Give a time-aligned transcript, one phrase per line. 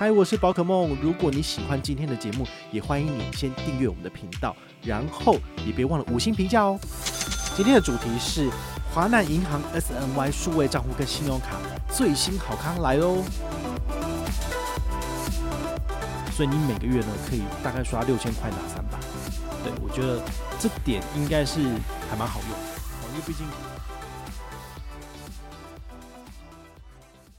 [0.00, 0.96] 嗨，我是宝可梦。
[1.02, 5.34] 如果你喜欢今天的节目，也欢迎你先订阅我们的频道，然后
[5.66, 6.78] 也别忘了五星评价哦。
[7.56, 8.48] 今天的主题是
[8.94, 11.56] 华南银行 SNY 数位账户跟信用卡
[11.92, 13.24] 最新好康来喽！
[16.30, 19.00] 所以你每个月呢，可以大概刷六千块拿三百。
[19.64, 20.22] 对，我觉得
[20.60, 21.58] 这点应该是
[22.08, 23.44] 还蛮好用，因为毕竟。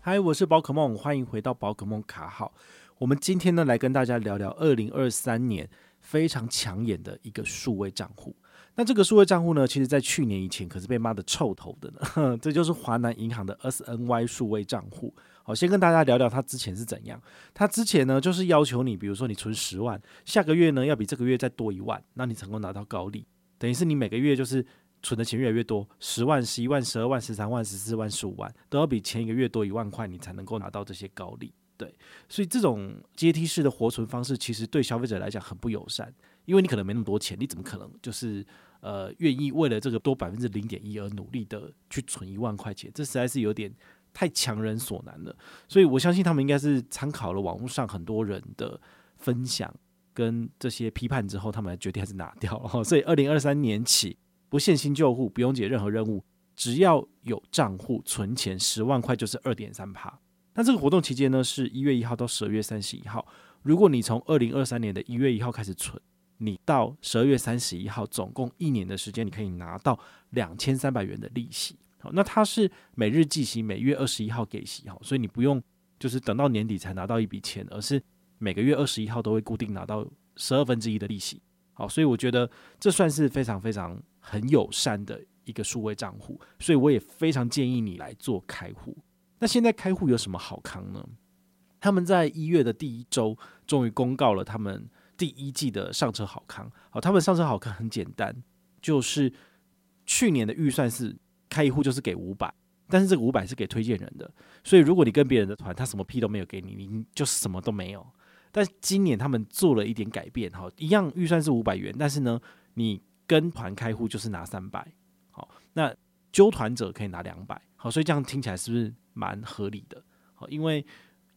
[0.09, 2.51] 嗨，我是宝可梦，欢迎回到宝可梦卡好。
[2.97, 5.69] 我们今天呢，来跟大家聊聊二零二三年
[5.99, 8.35] 非常抢眼的一个数位账户。
[8.73, 12.35] 那这个数位账户呢，其实在去年以前可是被骂的臭头的呢。
[12.41, 15.13] 这就是华南银行的 SNY 数位账户。
[15.43, 17.21] 好，先跟大家聊聊它之前是怎样。
[17.53, 23.27] 它之前呢，就是要求你，比如说你存十万，下个月呢要比这个月再多一万，那你成功拿到高利。
[23.59, 24.65] 等于是你每个月就是。
[25.01, 31.53] 存的钱越来越多，十万、十一万、十二万、十三万、十四万、十五万，都要比前一个月多一万块，你才能够拿到这些高利。
[31.77, 31.95] 对，
[32.27, 38.45] 所以这种阶梯式的活存方式，其实对消费者来讲很不友善，因为你可能没那么多钱，你怎么可能就是
[38.81, 42.91] 呃愿意为了这个多百分之零点一而努力的去存一万块钱？
[42.93, 43.73] 这实在是有点
[44.11, 45.33] 太强人所难了。
[45.69, 48.77] 所以我相信他们应该是参考了网络上很多人的
[49.15, 49.73] 分享
[50.13, 52.83] 跟这些批判之后，他们决定还是拿掉了。
[52.83, 54.17] 所以二零二三年起。
[54.49, 56.23] 不限新旧户，不用解任何任务，
[56.55, 60.19] 只要有账户存钱十万块就是二点三趴。
[60.55, 63.25] 那这个活动期间呢，是一月一号到十二月三十一号。
[63.61, 66.01] 如果你从二零二三年的一月一号开始存，
[66.39, 69.97] 你到十二月三十一号，总共一年的时间，你可以拿到
[70.31, 71.77] 两千三百元的利息。
[71.99, 74.89] 好，那它是每日计息，每月二十一号给息。
[74.89, 75.61] 好，所以你不用
[75.99, 78.01] 就是等到年底才拿到一笔钱，而是
[78.39, 80.05] 每个月二十一号都会固定拿到
[80.35, 81.41] 十二分之一的利息。
[81.73, 82.49] 好，所以我觉得
[82.79, 84.01] 这算是非常非常。
[84.29, 88.95] 很友善的一个数位账户，所以我也非常建议你来做开户。
[89.39, 91.03] 那现在开户有什么好康呢？
[91.79, 96.69] 他们在一月的第一周终于公告了他们第一季的上车好康。
[96.89, 98.35] 好，他们上车好康很简单，
[98.81, 99.31] 就是
[100.05, 101.15] 去年的预算是
[101.49, 102.53] 开一户就是给五百，
[102.89, 104.29] 但是这个五百是给推荐人的，
[104.63, 108.05] 所以如果你跟别人的团，他什么屁都没有给你，你就什么都没有。
[108.51, 112.41] 但今年他们做了一点改变，哈，一样预算是五百元，但是呢，
[112.73, 114.91] 你跟团开户就是拿三百，
[115.29, 115.95] 好，那
[116.31, 120.03] 揪团者可以拿两百，好，所以这样听起来是不是蛮合理的？
[120.33, 120.83] 好，因为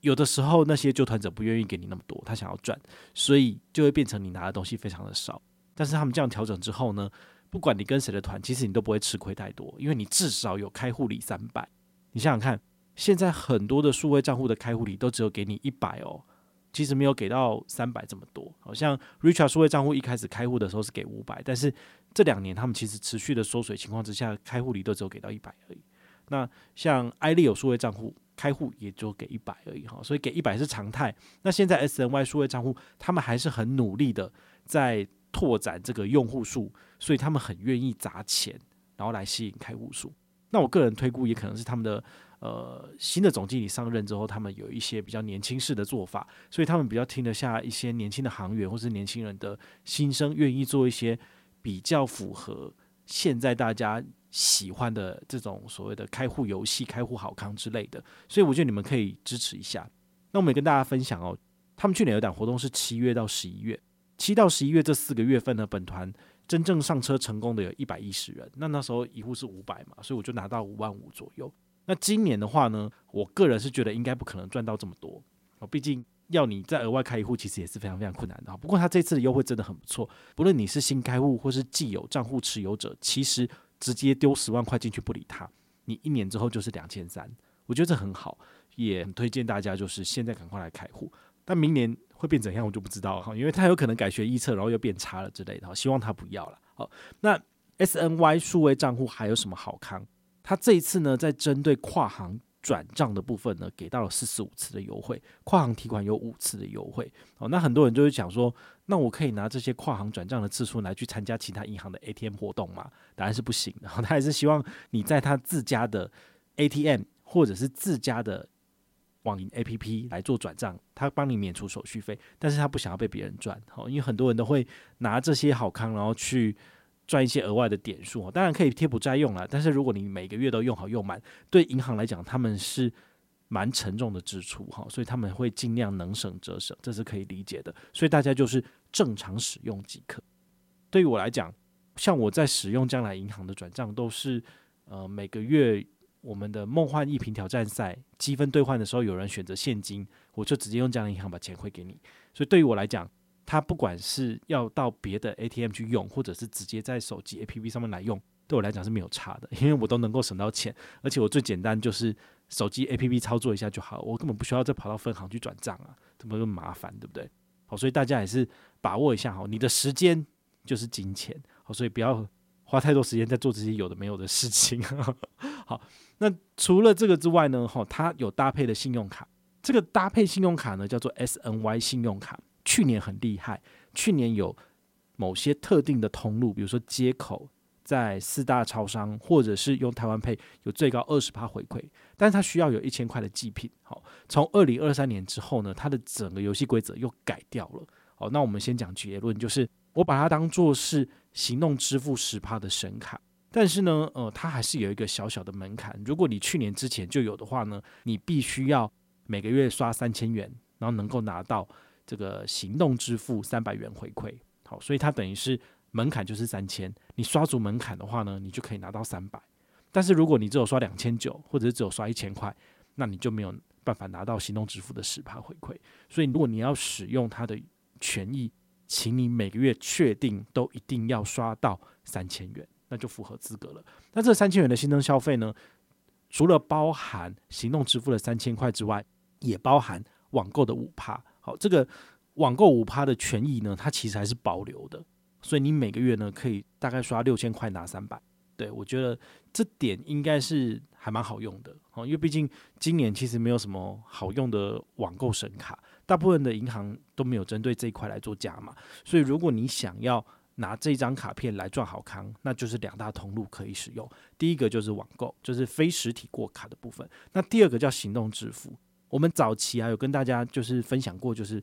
[0.00, 2.80] 有的时候那些揪团者不愿意给你那么多，他想要赚，
[3.12, 5.42] 所以就会变成你拿的东西非常的少。
[5.74, 7.10] 但是他们这样调整之后呢，
[7.50, 11.68] 不管你跟谁的团，其实你都不会吃亏太多，因为你至少有开户礼三百。
[12.12, 12.58] 你想想看，
[12.96, 16.24] 现在很多的数位账户的开户礼都只有给你一百哦。
[16.72, 21.72] 其实没有给到三百这么多，好像 Richard 数位账户一开始开户的时候是给五百，但是
[22.14, 25.82] 这两年他们其实持续的缩水情况之下，开户里都只有给到一百而已。
[26.28, 31.14] 那像艾利有数位账户开户也就给一百而已哈，所以给一百是常态。
[31.42, 34.32] 那现在 SNY 数位账户他们还是很努力的
[34.64, 38.58] 在拓展这个用户数，所以他们很愿意砸钱，
[38.96, 40.10] 然后来吸引开户数。
[40.50, 42.02] 那我个人推估也可能是他们的。
[42.42, 51.16] 呃，新的总经理上任之后，他们有一些比较年轻式的做法，所以他们比较听得下一些年轻的行员或是年轻人的心声，愿意做一些
[51.62, 52.74] 比较符合
[53.06, 54.02] 现在大家
[54.32, 58.02] 喜欢的这种所谓的开户游戏、开户好康之类的。
[58.28, 59.88] 所以我觉得你们可以支持一下。
[60.32, 61.38] 那我们也跟大家分享哦，
[61.76, 63.80] 他们去年有档活动是七月到十一月，
[64.18, 66.12] 七到十一月这四个月份呢，本团
[66.48, 68.50] 真正上车成功的有一百一十人。
[68.56, 71.48] 那那时候一户是五百嘛，所以我就拿到五万五左右。
[71.92, 75.22] 那今年的话呢，我个人是觉得应该不可能赚到这么多
[75.58, 78.56] 哦，毕竟要你再额外开一户，其实也是非常非常困难的。
[78.56, 83.46] 不过他这次的优惠真的很不错，不论你是新开户或是既有账户持有者，其实
[83.78, 85.46] 直接丢十万块进去不理他，
[85.84, 87.30] 你一年之后就是两千三，
[87.66, 88.38] 我觉得这很好，
[88.76, 91.12] 也很推荐大家就是现在赶快来开户。
[91.44, 95.74] 但明年会变怎样，我就不知道哈，因为他有可能改学预测，然后又变差了之类的。
[95.74, 96.58] 希望他不要了。
[96.72, 97.38] 好，那
[97.76, 100.06] SNY 数位账户还有什么好康？
[100.42, 107.12] 他这一次呢，在针对跨行转账的部分呢，给到了四十五次的优惠，跨行提款有五次的优惠。
[107.38, 108.54] 哦，那很多人就会讲说，
[108.86, 112.90] 那我可以拿这些跨行转账的次数来去参加其他银行的 ATM 活动吗？
[113.14, 113.88] 答案是不行的。
[114.02, 116.10] 他还是希望你在他自家的
[116.56, 118.48] ATM 或者是自家的
[119.22, 123.60] 网银 APP 来做转账，他帮你免除手续费，但是他不想要被别人赚。
[123.68, 124.66] 好，因为很多人都会
[124.98, 126.56] 拿这些好康，然后去。
[127.06, 129.46] 赚一些额外的点数，当然可以贴补债用了。
[129.48, 131.20] 但是如果你每个月都用好用满，
[131.50, 132.92] 对银行来讲，他们是
[133.48, 137.74] 蛮沉重的支出哈，所以他们会尽量能省则省，这是可以理解的。
[137.92, 140.22] 所以大家就是正常使用即可。
[140.88, 141.52] 对于我来讲，
[141.96, 144.42] 像我在使用将来银行的转账，都是
[144.84, 145.84] 呃每个月
[146.22, 152.00] 我们的梦幻一瓶挑战赛积分兑换的时候，有人选择现金，我就直接用将来银行把钱汇给你。
[152.32, 153.10] 所以对于我来讲，
[153.44, 162.14] 它不管是要到别的 ATM 去用，或者是直接在手机 APP 上面来用，对我来讲是没有差的，因为我都能够省到钱，而且我最简单就是
[162.48, 167.28] 手机 APP 操作一下就好，我根本不需要再跑到分行去转账啊，这么麻烦，对不对？
[167.66, 168.48] 好，所以大家也是
[168.80, 170.24] 把握一下哈，你的时间
[170.64, 172.26] 就是金钱，好，所以不要
[172.64, 174.82] 花太多时间在做这些有的没有的事情。
[175.66, 175.80] 好，
[176.18, 179.26] 那除了这个之外呢，哈，它有搭配的信用卡，
[179.62, 182.38] 这个搭配信用卡呢叫做 SNY 信用卡。
[182.72, 183.60] 去年很厉害，
[183.92, 184.56] 去年有
[185.16, 187.46] 某些特定的通路，比如说街口，
[187.84, 191.84] 在四大超商，或者是用台湾 Pay 有最高二十趴回馈，
[192.16, 193.70] 但是它需要有一千块的祭品。
[193.82, 197.86] 好，从二零二三年之后呢，它的整个游戏规则又改掉了。
[198.14, 203.20] 好，那我们先讲结论，就是我把它当做是行动支付十趴的神卡，
[203.50, 205.94] 但是呢，呃，它还是有一个小小的门槛。
[206.06, 208.90] 如果你去年之前就有的话呢，你必须要
[209.26, 211.68] 每个月刷三千元，然后能够拿到。
[212.06, 214.34] 这个行动支付三百元回馈，
[214.66, 215.58] 好，所以它等于是
[215.90, 219.40] 门槛就是三千，你刷足门槛的话呢，你就可以拿到三百。
[219.90, 222.54] 但是如果你只有刷两千九，或者是只有刷一千块，
[222.94, 223.54] 那你就没有
[223.84, 225.76] 办法拿到行动支付的十趴回馈。
[226.08, 227.60] 所以如果你要使用它的
[228.00, 228.50] 权益，
[228.88, 233.84] 请你每个月确定都一定要刷到三千元，那就符合资格了。
[234.12, 235.54] 那这三千元的新增消费呢，
[236.30, 239.04] 除了包含行动支付的三千块之外，
[239.40, 241.22] 也包含网购的五趴。
[241.42, 241.86] 好，这个
[242.34, 245.04] 网购五趴的权益呢，它其实还是保留的，
[245.42, 248.18] 所以你每个月呢可以大概刷六千块拿三百。
[248.56, 249.18] 对，我觉得
[249.52, 252.48] 这点应该是还蛮好用的，哦，因为毕竟
[252.78, 258.72] 今年其实没有什么好用的网购神卡，大部分的银行都没有针对这一块来做加码，
[259.04, 268.72] 所以如果你想要拿这张卡片来赚好康，那就是两大通路可以使用，第一个就是网购，就是非实体过卡的部分，那第二个叫行动支付。
[269.12, 271.62] 我们早期啊有跟大家就是分享过，就是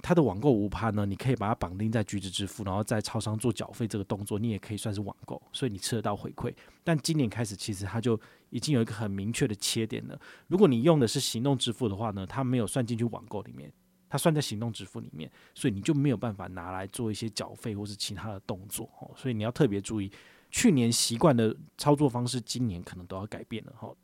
[0.00, 6.54] 它的网购无趴呢，你可以把它绑定在橘子支付，然后在超商做缴费这个动作，你也可以算是网购，所以你吃得到回馈。
[6.82, 8.18] 但今年开始，其实它就
[8.48, 10.18] 已经有一个很明确的切点了。
[10.46, 13.70] 如果你用的是行动支付的话呢，它没有算进去网购里面，
[14.08, 19.10] 它算在行动支付里面，所以你就没有办法拿来做一些缴费或是其他的动作哦。
[19.14, 20.10] 所以你要特别注意，
[20.50, 23.94] 去年习惯的操作方式，今年可能都要改变了哈。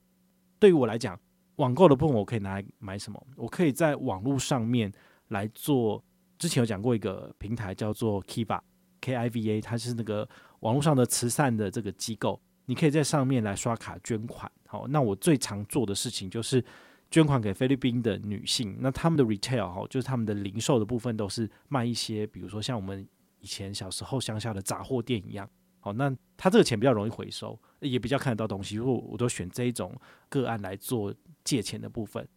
[0.59, 1.19] 对于我来讲。
[1.61, 3.27] 网购的部分我可以拿来买什么？
[3.37, 4.91] 我可以在网络上面
[5.29, 6.03] 来做。
[6.39, 10.27] 之前有讲过一个平台叫做 Kiva，K I V A，它是那个
[10.61, 12.41] 网络上的慈善的这个机构。
[12.65, 14.51] 你可以在上面来刷卡捐款。
[14.67, 16.65] 好，那我最常做的事情就是
[17.11, 18.75] 捐款给菲律宾的女性。
[18.81, 23.07] 那他们的 retail 哈，就是他们的零售的部分都是卖一些，比如说像我们
[23.41, 25.47] 以前小时候乡下的杂货店一样。
[25.81, 28.77] 好，那他这个钱比较容易回收，也比较看得到东西。
[28.77, 29.93] 如果我都选这一种
[30.29, 31.13] 个案来做。
[31.43, 32.29] 借钱的部分，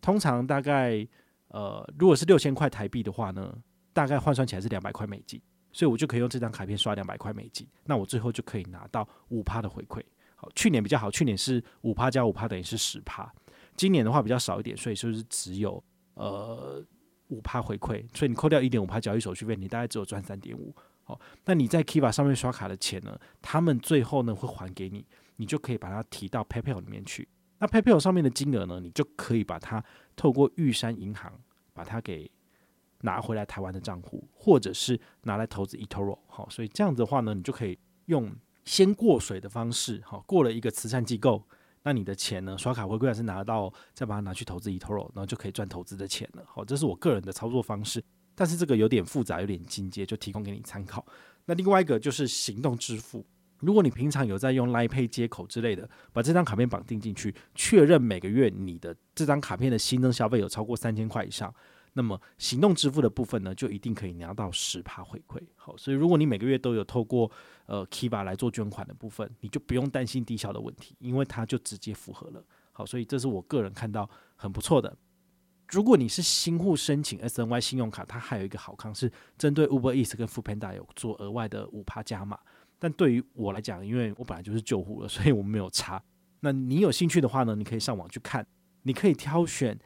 [0.00, 1.06] 通常大概
[1.46, 3.56] 呃，如果是六千块台币的话呢，
[3.92, 5.40] 大概换算起来是两百块美金，
[5.72, 10.02] 所以我就可以用这张卡片刷两百块美金，那我最后就可以拿到五趴的回馈。
[10.34, 13.32] 好，去年比较好，去年是五趴加五趴等于是十趴，
[13.76, 15.82] 今年的话比较少一点，所以就是只有
[16.14, 16.84] 呃
[17.28, 20.74] 五趴回馈，所以你扣掉一点五趴交易手续费，你大概只有赚三点五。
[21.04, 25.04] 好，那你在 Kiva 上面刷卡的钱呢，他们最后呢会还给你，
[25.36, 27.28] 你就可以把它提到 PayPal 里面去。
[27.58, 29.84] 那 PayPal 上面的金额呢，你就可以把它
[30.16, 31.32] 透过玉山银行
[31.72, 32.30] 把它给
[33.02, 36.18] 拿回来台湾的账户，或者是拿来投资 eToro。
[36.26, 38.32] 好，所以这样子的话呢，你就可以用
[38.64, 41.42] 先过水的方式，好，过了一个慈善机构，
[41.82, 46.44] 那你的钱呢，刷卡回归还是拿到，再把它拿去投资 eToro，然后就可以赚投资的钱了。
[46.46, 48.02] 好，这是我个人的操作方式，
[48.34, 51.04] 但是这个有点复杂，有点进阶，就提供给你参考。
[51.44, 53.24] 那另外一个就是行动支付。
[53.58, 61.54] 如果你平常有在用 Line Pay 接口之类的，把这张卡片绑定进去，确认每个月你的这张卡片的新增消费有超过三千块以上，
[61.92, 65.40] 那么行动支付的部分呢，就一定可以拿到十趴回馈。
[65.54, 67.30] 好，所以如果你每个月都有透过
[67.66, 72.44] 呃 Kiva 来做捐款的部分，你就不用担心低消的问题，因为它就直接符合了。
[72.72, 74.96] 好，所以这是我个人看到很不错的。
[75.72, 82.38] 如果你是新户申请 SNY 信用卡，它还有一个好康是针对 Uber Eats 跟 Foodpanda 有做额外的五趴加码。
[82.78, 86.02] 但对于我来讲，因为我本来就是旧户了，所以我没有查。
[86.40, 88.46] 那你有兴趣的话呢，你可以上网去看，
[88.82, 89.78] 你可以挑选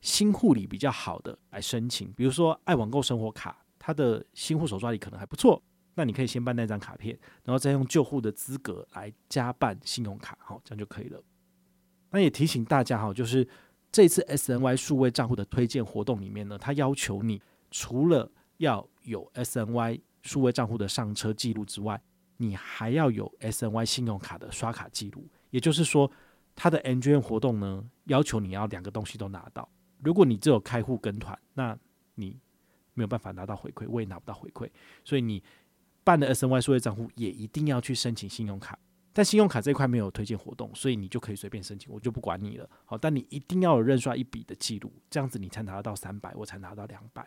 [0.00, 2.10] 新户里比较好的来申请。
[2.14, 5.62] 比如说爱网购生活卡，它的新户手抓礼可能还不错，
[5.96, 11.22] 那你可以先办那张卡片，然后再用旧户的资格来加办信用卡，好，这样就可以了。
[12.10, 13.46] 那也提醒大家哈，就是
[13.96, 21.98] 这次 SNY 数位账户的推荐活动里面呢，它要求你除了要有 SNY 数位账户的上车记录之外，
[22.36, 26.10] 你还要有 SNY 信用卡的刷卡记录，也就是说，
[26.54, 29.66] 它的 N G N 活动呢，要求你要两个东西都拿到。
[30.02, 31.74] 如果你只有开户跟团，那
[32.16, 32.38] 你
[32.92, 34.68] 没有办法拿到回馈，我也拿不到回馈。
[35.06, 35.42] 所以你
[36.04, 38.78] 办的 SNY 数位账户也一定要去申请信用卡。
[39.16, 42.68] 但信用卡这一块没有推荐活动，所以你就可以随便申请，我就不管你了。
[42.84, 47.26] 好，但你一定要有认刷一笔的记录，这样子你才拿得到三百，我才拿到两百。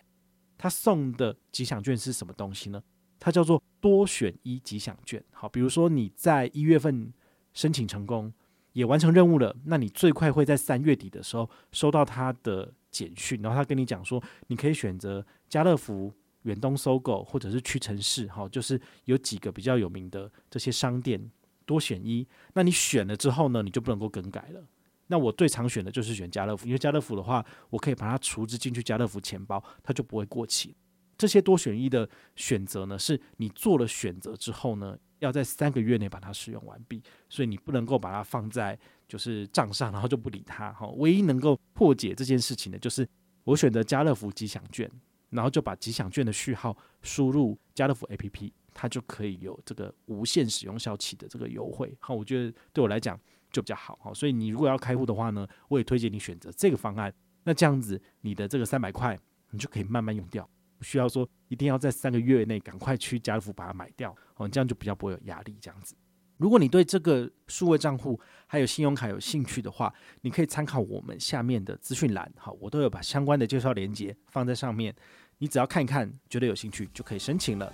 [0.56, 2.80] 他送的吉祥券是什么东西呢？
[3.20, 5.24] 它叫做多选一吉祥券。
[5.32, 7.12] 好，比如说你在一月份
[7.56, 8.32] 申请成功，
[8.74, 21.32] 也完成任务了，那你最快会在三月底的时候收到他的简讯，然后他跟你讲说，你可以选择家乐福、远东、搜狗或者是屈臣氏，好，就是有几个比较有名的这些商店。
[21.70, 24.66] 多选一，那你选了之后呢，你就不能够更改了。
[25.06, 30.76] 那我最常选的就是选家乐福，因为家乐福的话，我可以把它储值进去家乐福钱包，它就不会过期。
[31.16, 38.76] 这些多选一的选择呢，是你做了选择之后呢，要在三个月内把它使用完毕，所以你不能够把它放在
[39.08, 40.72] 就是账上，然后就不理它。
[40.74, 43.08] 哈，唯一能够破解这件事情的，就是
[43.44, 44.90] 我选择家乐福吉祥券，
[45.30, 48.52] 然后就把吉祥券的序号输入家乐福 APP。
[48.74, 53.20] 它就可以有这个无限使用效期的这个优惠，好，我觉得对我来讲
[53.52, 57.14] 就比较好，好，所以你如果要开户的话呢，我也推荐你选择这个方案。
[57.44, 59.18] 那这样子，你的这个三百块，
[59.52, 60.48] 你就可以慢慢用掉，
[60.78, 65.58] 不需要说一定要在三个月内赶快去家乐福把它买掉，哦，这样就比较不会有压力。
[65.62, 65.96] 这样子，
[66.38, 74.94] 如果你对这个数位账户还有信用卡有兴趣的话，你可以参考我们下面的资讯栏，好，我都有把相关的介绍链接放在上面，
[75.38, 77.74] 你只要看一看，觉得有兴趣就可以申请了。